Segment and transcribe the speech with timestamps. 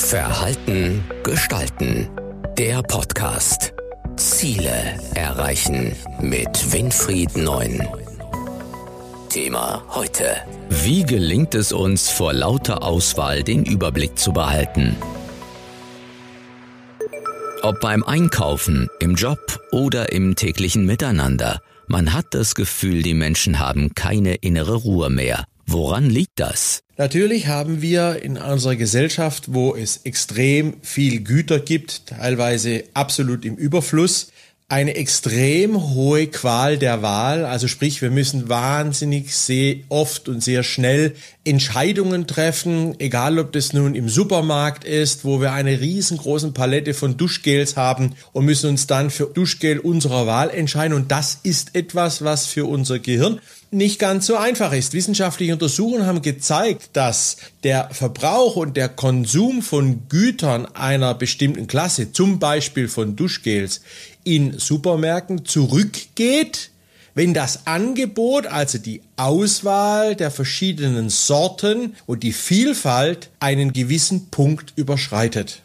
[0.00, 2.08] Verhalten gestalten.
[2.58, 3.74] Der Podcast.
[4.16, 7.86] Ziele erreichen mit Winfried Neun.
[9.28, 10.24] Thema heute.
[10.68, 14.96] Wie gelingt es uns vor lauter Auswahl den Überblick zu behalten?
[17.62, 23.58] Ob beim Einkaufen, im Job oder im täglichen Miteinander, man hat das Gefühl, die Menschen
[23.60, 25.44] haben keine innere Ruhe mehr.
[25.72, 26.82] Woran liegt das?
[26.96, 33.54] Natürlich haben wir in unserer Gesellschaft, wo es extrem viel Güter gibt, teilweise absolut im
[33.54, 34.32] Überfluss,
[34.68, 37.44] eine extrem hohe Qual der Wahl.
[37.44, 41.14] Also sprich, wir müssen wahnsinnig sehr oft und sehr schnell
[41.44, 47.16] Entscheidungen treffen, egal ob das nun im Supermarkt ist, wo wir eine riesengroße Palette von
[47.16, 50.96] Duschgels haben und müssen uns dann für Duschgel unserer Wahl entscheiden.
[50.96, 54.94] Und das ist etwas, was für unser Gehirn nicht ganz so einfach ist.
[54.94, 62.12] Wissenschaftliche Untersuchungen haben gezeigt, dass der Verbrauch und der Konsum von Gütern einer bestimmten Klasse,
[62.12, 63.80] zum Beispiel von Duschgels,
[64.24, 66.70] in Supermärkten zurückgeht,
[67.14, 74.72] wenn das Angebot, also die Auswahl der verschiedenen Sorten und die Vielfalt einen gewissen Punkt
[74.76, 75.62] überschreitet.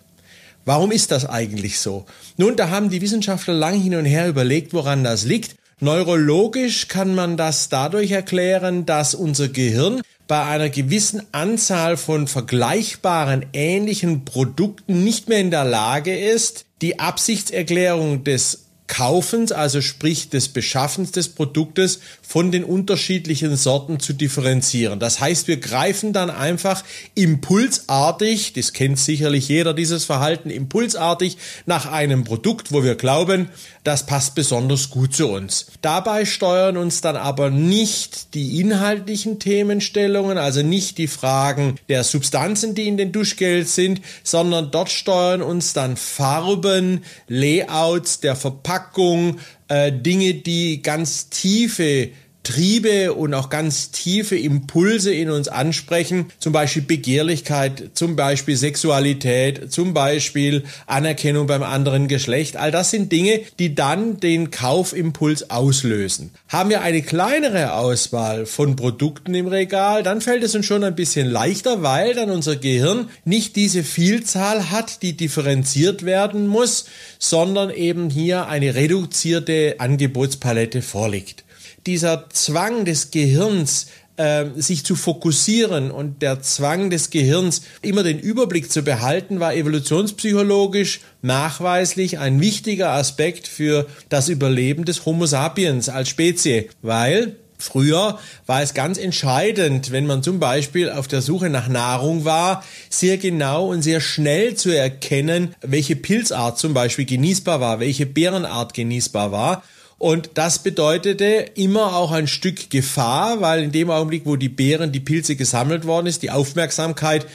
[0.66, 2.06] Warum ist das eigentlich so?
[2.38, 5.56] Nun, da haben die Wissenschaftler lang hin und her überlegt, woran das liegt.
[5.82, 13.46] Neurologisch kann man das dadurch erklären, dass unser Gehirn bei einer gewissen Anzahl von vergleichbaren
[13.52, 20.50] ähnlichen Produkten nicht mehr in der Lage ist, die Absichtserklärung des Kaufens, also sprich des
[20.50, 25.00] Beschaffens des Produktes von den unterschiedlichen Sorten zu differenzieren.
[25.00, 26.84] Das heißt, wir greifen dann einfach
[27.16, 33.50] impulsartig, das kennt sicherlich jeder dieses Verhalten, impulsartig nach einem Produkt, wo wir glauben,
[33.84, 35.68] das passt besonders gut zu uns.
[35.82, 42.76] Dabei steuern uns dann aber nicht die inhaltlichen Themenstellungen, also nicht die Fragen der Substanzen,
[42.76, 49.40] die in den Duschgel sind, sondern dort steuern uns dann Farben, Layouts der Verpackung, Verpackung,
[49.70, 52.10] äh, Dinge, die ganz tiefe
[52.46, 59.72] Triebe und auch ganz tiefe Impulse in uns ansprechen, zum Beispiel Begehrlichkeit, zum Beispiel Sexualität,
[59.74, 62.56] zum Beispiel Anerkennung beim anderen Geschlecht.
[62.56, 66.32] All das sind Dinge, die dann den Kaufimpuls auslösen.
[66.48, 70.96] Haben wir eine kleinere Auswahl von Produkten im Regal, dann fällt es uns schon ein
[70.96, 76.86] bisschen leichter, weil dann unser Gehirn nicht diese Vielzahl hat, die differenziert werden muss,
[77.18, 81.45] sondern eben hier eine reduzierte Angebotspalette vorliegt
[81.86, 83.88] dieser Zwang des Gehirns,
[84.18, 89.54] äh, sich zu fokussieren und der Zwang des Gehirns, immer den Überblick zu behalten, war
[89.54, 98.20] evolutionspsychologisch nachweislich ein wichtiger Aspekt für das Überleben des Homo sapiens als Spezie, weil Früher
[98.46, 103.18] war es ganz entscheidend, wenn man zum Beispiel auf der Suche nach Nahrung war, sehr
[103.18, 109.32] genau und sehr schnell zu erkennen, welche Pilzart zum Beispiel genießbar war, welche Beerenart genießbar
[109.32, 109.64] war.
[109.98, 114.92] Und das bedeutete immer auch ein Stück Gefahr, weil in dem Augenblick, wo die Beeren,
[114.92, 117.26] die Pilze gesammelt worden ist, die Aufmerksamkeit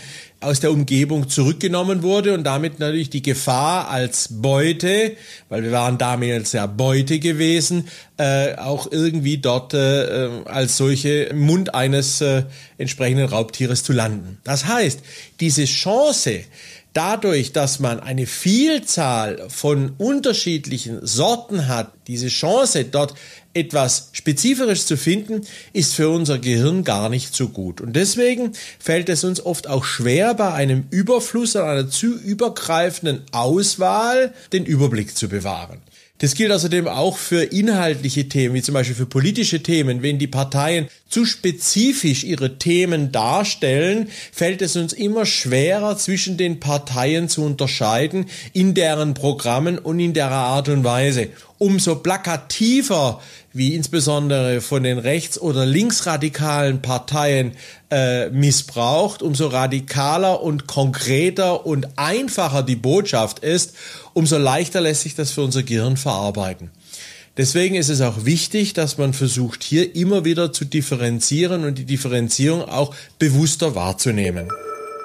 [0.40, 5.16] aus der Umgebung zurückgenommen wurde und damit natürlich die Gefahr als Beute,
[5.50, 11.40] weil wir waren damals ja Beute gewesen, äh, auch irgendwie dort äh, als solche im
[11.40, 12.44] Mund eines äh,
[12.78, 14.38] entsprechenden Raubtieres zu landen.
[14.44, 15.00] Das heißt,
[15.40, 16.40] diese Chance,
[16.92, 23.14] dadurch, dass man eine Vielzahl von unterschiedlichen Sorten hat, diese Chance dort
[23.52, 27.80] etwas Spezifisches zu finden, ist für unser Gehirn gar nicht so gut.
[27.80, 33.22] Und deswegen fällt es uns oft auch schwer, bei einem Überfluss an einer zu übergreifenden
[33.32, 35.80] Auswahl den Überblick zu bewahren.
[36.18, 40.02] Das gilt außerdem auch für inhaltliche Themen, wie zum Beispiel für politische Themen.
[40.02, 46.60] Wenn die Parteien zu spezifisch ihre Themen darstellen, fällt es uns immer schwerer, zwischen den
[46.60, 51.28] Parteien zu unterscheiden in deren Programmen und in der Art und Weise.
[51.58, 53.20] Umso plakativer
[53.52, 57.52] wie insbesondere von den rechts- oder linksradikalen Parteien
[57.90, 63.74] äh, missbraucht, umso radikaler und konkreter und einfacher die Botschaft ist,
[64.14, 66.70] umso leichter lässt sich das für unser Gehirn verarbeiten.
[67.36, 71.84] Deswegen ist es auch wichtig, dass man versucht, hier immer wieder zu differenzieren und die
[71.84, 74.48] Differenzierung auch bewusster wahrzunehmen.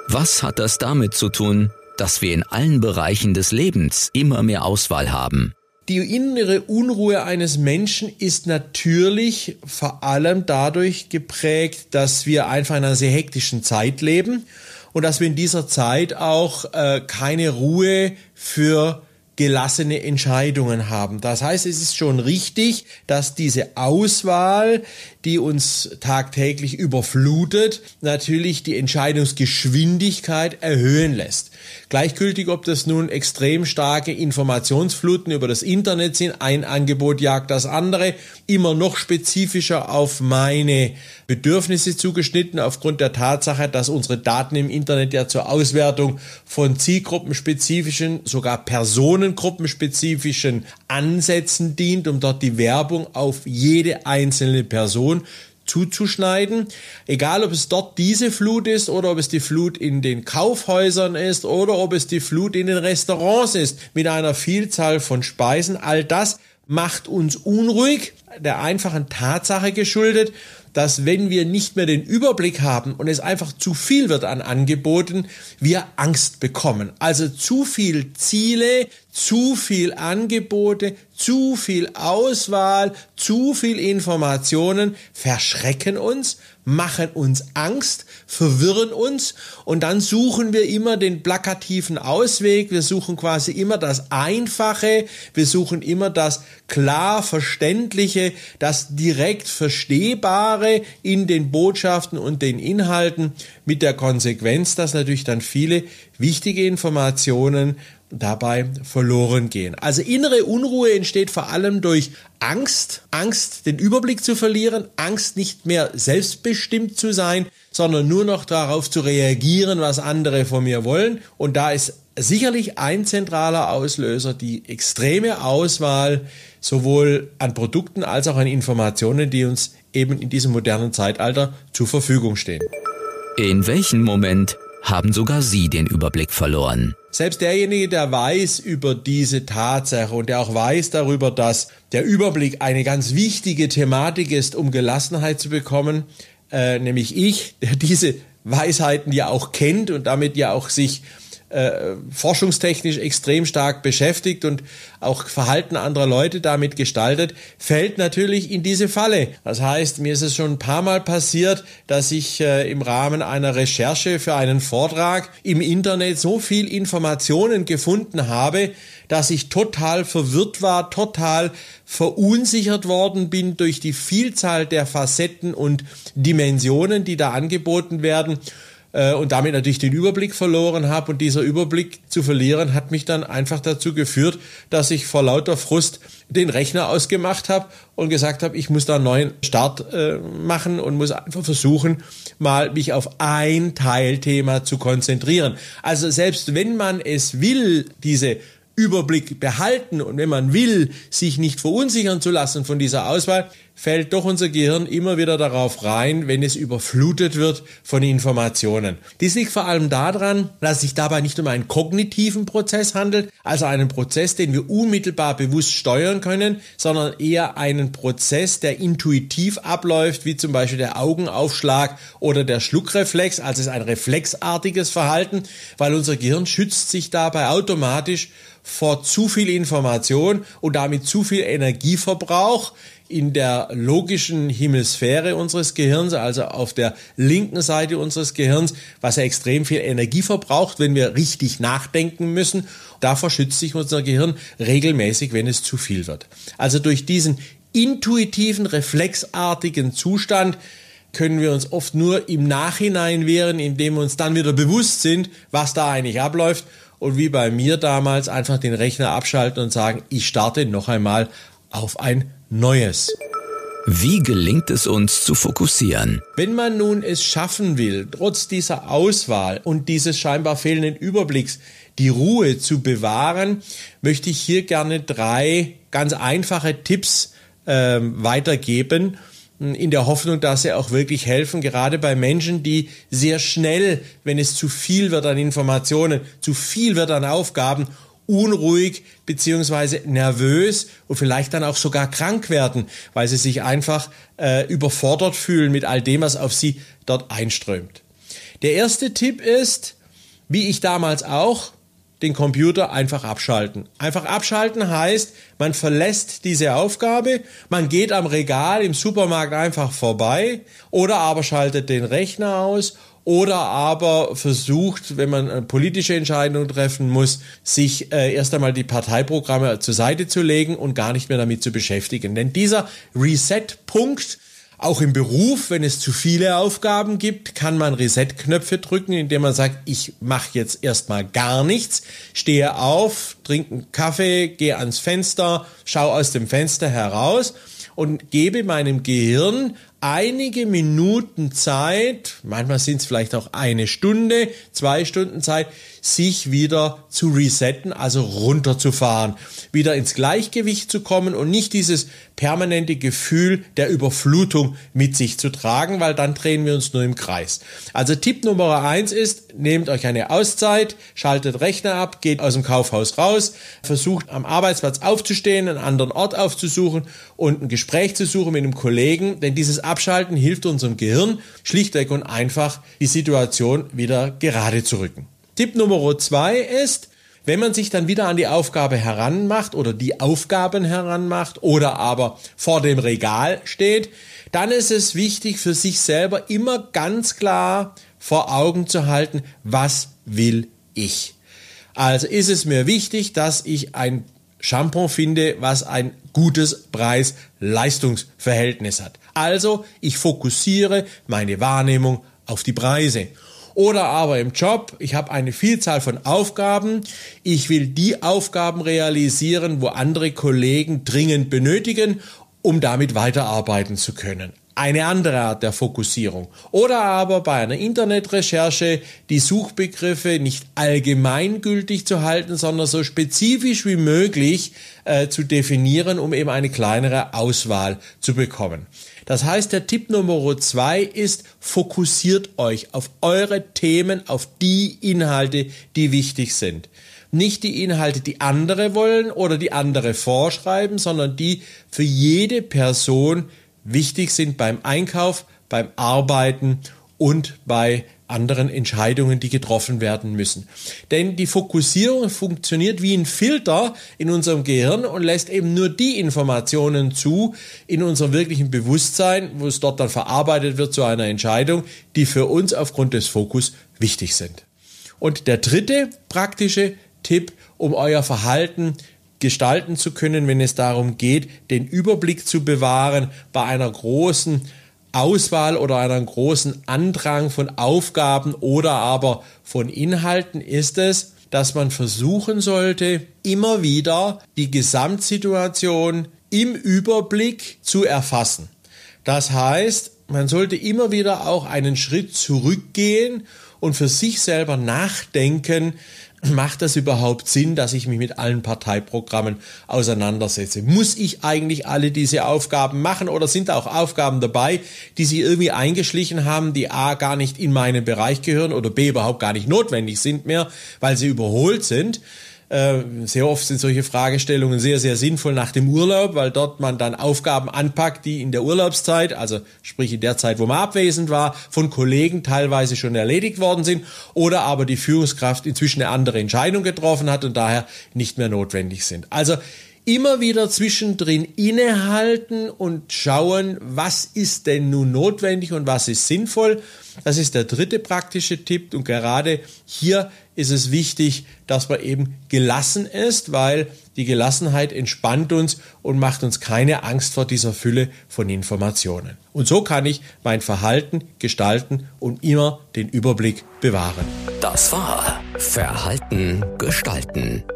[0.08, 4.66] Was hat das damit zu tun, dass wir in allen Bereichen des Lebens immer mehr
[4.66, 5.54] Auswahl haben?
[5.88, 12.84] Die innere Unruhe eines Menschen ist natürlich vor allem dadurch geprägt, dass wir einfach in
[12.84, 14.48] einer sehr hektischen Zeit leben
[14.94, 19.04] und dass wir in dieser Zeit auch äh, keine Ruhe für
[19.36, 21.20] gelassene Entscheidungen haben.
[21.20, 24.84] Das heißt, es ist schon richtig, dass diese Auswahl,
[25.26, 31.52] die uns tagtäglich überflutet, natürlich die Entscheidungsgeschwindigkeit erhöhen lässt.
[31.90, 37.66] Gleichgültig, ob das nun extrem starke Informationsfluten über das Internet sind, ein Angebot jagt das
[37.66, 38.14] andere,
[38.48, 40.94] immer noch spezifischer auf meine
[41.28, 48.22] Bedürfnisse zugeschnitten, aufgrund der Tatsache, dass unsere Daten im Internet ja zur Auswertung von zielgruppenspezifischen,
[48.26, 48.64] sogar
[49.34, 55.24] personengruppenspezifischen Ansätzen dient, um dort die Werbung auf jede einzelne Person
[55.66, 56.68] zuzuschneiden.
[57.08, 61.16] Egal, ob es dort diese Flut ist oder ob es die Flut in den Kaufhäusern
[61.16, 65.78] ist oder ob es die Flut in den Restaurants ist mit einer Vielzahl von Speisen.
[65.78, 70.34] All das macht uns unruhig, der einfachen Tatsache geschuldet,
[70.76, 74.42] dass wenn wir nicht mehr den Überblick haben und es einfach zu viel wird an
[74.42, 75.26] Angeboten,
[75.60, 76.92] wir Angst bekommen.
[77.00, 86.40] Also zu viel Ziele, zu viel Angebote, zu viel Auswahl, zu viel Informationen verschrecken uns,
[86.66, 93.16] machen uns Angst, verwirren uns und dann suchen wir immer den plakativen Ausweg, wir suchen
[93.16, 101.52] quasi immer das Einfache, wir suchen immer das klar Verständliche, das direkt Verstehbare in den
[101.52, 103.34] Botschaften und den Inhalten.
[103.66, 105.84] Mit der Konsequenz, dass natürlich dann viele
[106.18, 107.78] wichtige Informationen
[108.10, 109.76] dabei verloren gehen.
[109.76, 115.66] Also innere Unruhe entsteht vor allem durch Angst, Angst, den Überblick zu verlieren, Angst, nicht
[115.66, 121.22] mehr selbstbestimmt zu sein, sondern nur noch darauf zu reagieren, was andere von mir wollen.
[121.38, 126.22] Und da ist sicherlich ein zentraler Auslöser die extreme Auswahl
[126.62, 131.88] sowohl an Produkten als auch an Informationen, die uns eben in diesem modernen Zeitalter zur
[131.88, 132.62] Verfügung stehen.
[133.38, 136.96] In welchem Moment haben sogar Sie den Überblick verloren?
[137.12, 142.62] Selbst derjenige, der weiß über diese Tatsache und der auch weiß darüber, dass der Überblick
[142.62, 146.04] eine ganz wichtige Thematik ist, um Gelassenheit zu bekommen,
[146.52, 151.02] äh, nämlich ich, der diese Weisheiten ja auch kennt und damit ja auch sich
[151.50, 154.64] äh, forschungstechnisch extrem stark beschäftigt und
[155.00, 159.28] auch Verhalten anderer Leute damit gestaltet, fällt natürlich in diese Falle.
[159.44, 163.22] Das heißt, mir ist es schon ein paar Mal passiert, dass ich äh, im Rahmen
[163.22, 168.72] einer Recherche für einen Vortrag im Internet so viel Informationen gefunden habe,
[169.08, 171.52] dass ich total verwirrt war, total
[171.86, 175.84] verunsichert worden bin durch die Vielzahl der Facetten und
[176.16, 178.40] Dimensionen, die da angeboten werden
[178.96, 181.12] äh, und damit natürlich den Überblick verloren habe.
[181.12, 184.40] Und dieser Überblick zu verlieren hat mich dann einfach dazu geführt,
[184.70, 186.00] dass ich vor lauter Frust
[186.30, 187.66] den Rechner ausgemacht habe
[187.96, 192.04] und gesagt habe, ich muss da einen neuen Start äh, machen und muss einfach versuchen,
[192.40, 195.58] mal mich auf ein Teilthema zu konzentrieren.
[195.84, 198.38] Also selbst wenn man es will, diese
[198.78, 204.14] Überblick behalten und wenn man will, sich nicht verunsichern zu lassen von dieser Auswahl, fällt
[204.14, 208.98] doch unser Gehirn immer wieder darauf rein, wenn es überflutet wird von Informationen.
[209.20, 213.30] Dies liegt vor allem daran, dass es sich dabei nicht um einen kognitiven Prozess handelt,
[213.44, 219.58] also einen Prozess, den wir unmittelbar bewusst steuern können, sondern eher einen Prozess, der intuitiv
[219.60, 225.44] abläuft, wie zum Beispiel der Augenaufschlag oder der Schluckreflex, also es ist ein reflexartiges Verhalten,
[225.78, 228.30] weil unser Gehirn schützt sich dabei automatisch
[228.66, 232.74] vor zu viel Information und damit zu viel Energieverbrauch,
[233.08, 239.24] in der logischen Hemisphäre unseres Gehirns, also auf der linken Seite unseres Gehirns, was ja
[239.24, 242.68] extrem viel Energie verbraucht, wenn wir richtig nachdenken müssen.
[243.02, 246.28] Davor schützt sich unser Gehirn regelmäßig, wenn es zu viel wird.
[246.58, 247.38] Also durch diesen
[247.74, 250.58] intuitiven, reflexartigen Zustand
[251.14, 255.30] können wir uns oft nur im Nachhinein wehren, indem wir uns dann wieder bewusst sind,
[255.52, 256.66] was da eigentlich abläuft
[257.00, 261.30] und wie bei mir damals einfach den Rechner abschalten und sagen, ich starte noch einmal
[261.70, 263.12] auf ein Neues.
[263.88, 266.22] Wie gelingt es uns zu fokussieren?
[266.36, 271.60] Wenn man nun es schaffen will, trotz dieser Auswahl und dieses scheinbar fehlenden Überblicks
[271.98, 273.64] die Ruhe zu bewahren,
[274.02, 277.34] möchte ich hier gerne drei ganz einfache Tipps
[277.66, 279.18] äh, weitergeben,
[279.58, 284.38] in der Hoffnung, dass sie auch wirklich helfen, gerade bei Menschen, die sehr schnell, wenn
[284.38, 287.88] es zu viel wird an Informationen, zu viel wird an Aufgaben
[288.28, 294.66] unruhig beziehungsweise nervös und vielleicht dann auch sogar krank werden, weil sie sich einfach äh,
[294.68, 298.02] überfordert fühlen mit all dem, was auf sie dort einströmt.
[298.62, 299.96] Der erste Tipp ist,
[300.50, 301.72] wie ich damals auch,
[302.22, 303.90] den Computer einfach abschalten.
[303.98, 310.62] Einfach abschalten heißt, man verlässt diese Aufgabe, man geht am Regal im Supermarkt einfach vorbei
[310.92, 317.40] oder aber schaltet den Rechner aus oder aber versucht, wenn man politische Entscheidung treffen muss,
[317.64, 321.62] sich äh, erst einmal die Parteiprogramme zur Seite zu legen und gar nicht mehr damit
[321.64, 322.36] zu beschäftigen.
[322.36, 324.38] Denn dieser Reset-Punkt,
[324.78, 329.54] auch im Beruf, wenn es zu viele Aufgaben gibt, kann man Reset-Knöpfe drücken, indem man
[329.54, 332.04] sagt, ich mache jetzt erstmal gar nichts,
[332.34, 337.56] stehe auf, trinke einen Kaffee, gehe ans Fenster, schaue aus dem Fenster heraus
[337.96, 345.06] und gebe meinem Gehirn einige Minuten Zeit, manchmal sind es vielleicht auch eine Stunde, zwei
[345.06, 345.68] Stunden Zeit,
[346.02, 349.36] sich wieder zu resetten, also runterzufahren,
[349.72, 355.50] wieder ins Gleichgewicht zu kommen und nicht dieses permanente Gefühl der Überflutung mit sich zu
[355.50, 357.62] tragen, weil dann drehen wir uns nur im Kreis.
[357.94, 362.64] Also Tipp Nummer eins ist, nehmt euch eine Auszeit, schaltet Rechner ab, geht aus dem
[362.64, 367.04] Kaufhaus raus, versucht am Arbeitsplatz aufzustehen, einen anderen Ort aufzusuchen
[367.36, 372.12] und ein Gespräch zu suchen mit einem Kollegen, denn dieses Abschalten hilft unserem Gehirn schlichtweg
[372.12, 375.26] und einfach die Situation wieder gerade zu rücken.
[375.56, 377.08] Tipp Nummer zwei ist,
[377.46, 382.38] wenn man sich dann wieder an die Aufgabe heranmacht oder die Aufgaben heranmacht oder aber
[382.58, 384.10] vor dem Regal steht,
[384.52, 390.10] dann ist es wichtig für sich selber immer ganz klar vor Augen zu halten, was
[390.26, 391.36] will ich.
[391.94, 394.26] Also ist es mir wichtig, dass ich ein
[394.66, 399.20] Shampoo finde, was ein gutes Preis-Leistungsverhältnis hat.
[399.36, 403.28] Also ich fokussiere meine Wahrnehmung auf die Preise.
[403.76, 407.02] Oder aber im Job, ich habe eine Vielzahl von Aufgaben.
[407.44, 412.22] Ich will die Aufgaben realisieren, wo andere Kollegen dringend benötigen,
[412.64, 416.50] um damit weiterarbeiten zu können eine andere Art der Fokussierung.
[416.72, 423.96] Oder aber bei einer Internetrecherche die Suchbegriffe nicht allgemeingültig zu halten, sondern so spezifisch wie
[423.96, 424.74] möglich
[425.06, 428.86] äh, zu definieren, um eben eine kleinere Auswahl zu bekommen.
[429.24, 435.68] Das heißt, der Tipp Nummer zwei ist, fokussiert euch auf eure Themen, auf die Inhalte,
[435.96, 436.90] die wichtig sind.
[437.32, 443.46] Nicht die Inhalte, die andere wollen oder die andere vorschreiben, sondern die für jede Person
[443.86, 446.80] wichtig sind beim Einkauf, beim Arbeiten
[447.18, 450.68] und bei anderen Entscheidungen, die getroffen werden müssen.
[451.12, 456.20] Denn die Fokussierung funktioniert wie ein Filter in unserem Gehirn und lässt eben nur die
[456.20, 457.56] Informationen zu
[457.88, 461.84] in unserem wirklichen Bewusstsein, wo es dort dann verarbeitet wird zu einer Entscheidung,
[462.16, 464.66] die für uns aufgrund des Fokus wichtig sind.
[465.20, 468.96] Und der dritte praktische Tipp, um euer Verhalten
[469.46, 474.62] gestalten zu können, wenn es darum geht, den Überblick zu bewahren bei einer großen
[475.12, 481.92] Auswahl oder einem großen Andrang von Aufgaben oder aber von Inhalten ist es, dass man
[481.92, 488.68] versuchen sollte, immer wieder die Gesamtsituation im Überblick zu erfassen.
[489.26, 493.44] Das heißt, man sollte immer wieder auch einen Schritt zurückgehen
[493.80, 495.94] und für sich selber nachdenken,
[496.52, 500.82] macht das überhaupt Sinn, dass ich mich mit allen Parteiprogrammen auseinandersetze?
[500.82, 504.80] Muss ich eigentlich alle diese Aufgaben machen oder sind da auch Aufgaben dabei,
[505.18, 509.10] die sie irgendwie eingeschlichen haben, die A gar nicht in meinen Bereich gehören oder B
[509.10, 512.22] überhaupt gar nicht notwendig sind mehr, weil sie überholt sind?
[512.76, 516.98] Äh, sehr oft sind solche Fragestellungen sehr, sehr sinnvoll nach dem Urlaub, weil dort man
[516.98, 521.30] dann Aufgaben anpackt, die in der Urlaubszeit, also sprich in der Zeit, wo man abwesend
[521.30, 526.42] war, von Kollegen teilweise schon erledigt worden sind oder aber die Führungskraft inzwischen eine andere
[526.42, 529.28] Entscheidung getroffen hat und daher nicht mehr notwendig sind.
[529.30, 529.56] Also
[530.06, 536.82] immer wieder zwischendrin innehalten und schauen, was ist denn nun notwendig und was ist sinnvoll.
[537.24, 542.36] Das ist der dritte praktische Tipp und gerade hier ist es wichtig, dass man eben
[542.50, 548.10] gelassen ist, weil die Gelassenheit entspannt uns und macht uns keine Angst vor dieser Fülle
[548.30, 549.38] von Informationen.
[549.54, 554.26] Und so kann ich mein Verhalten gestalten und immer den Überblick bewahren.
[554.62, 557.64] Das war Verhalten gestalten.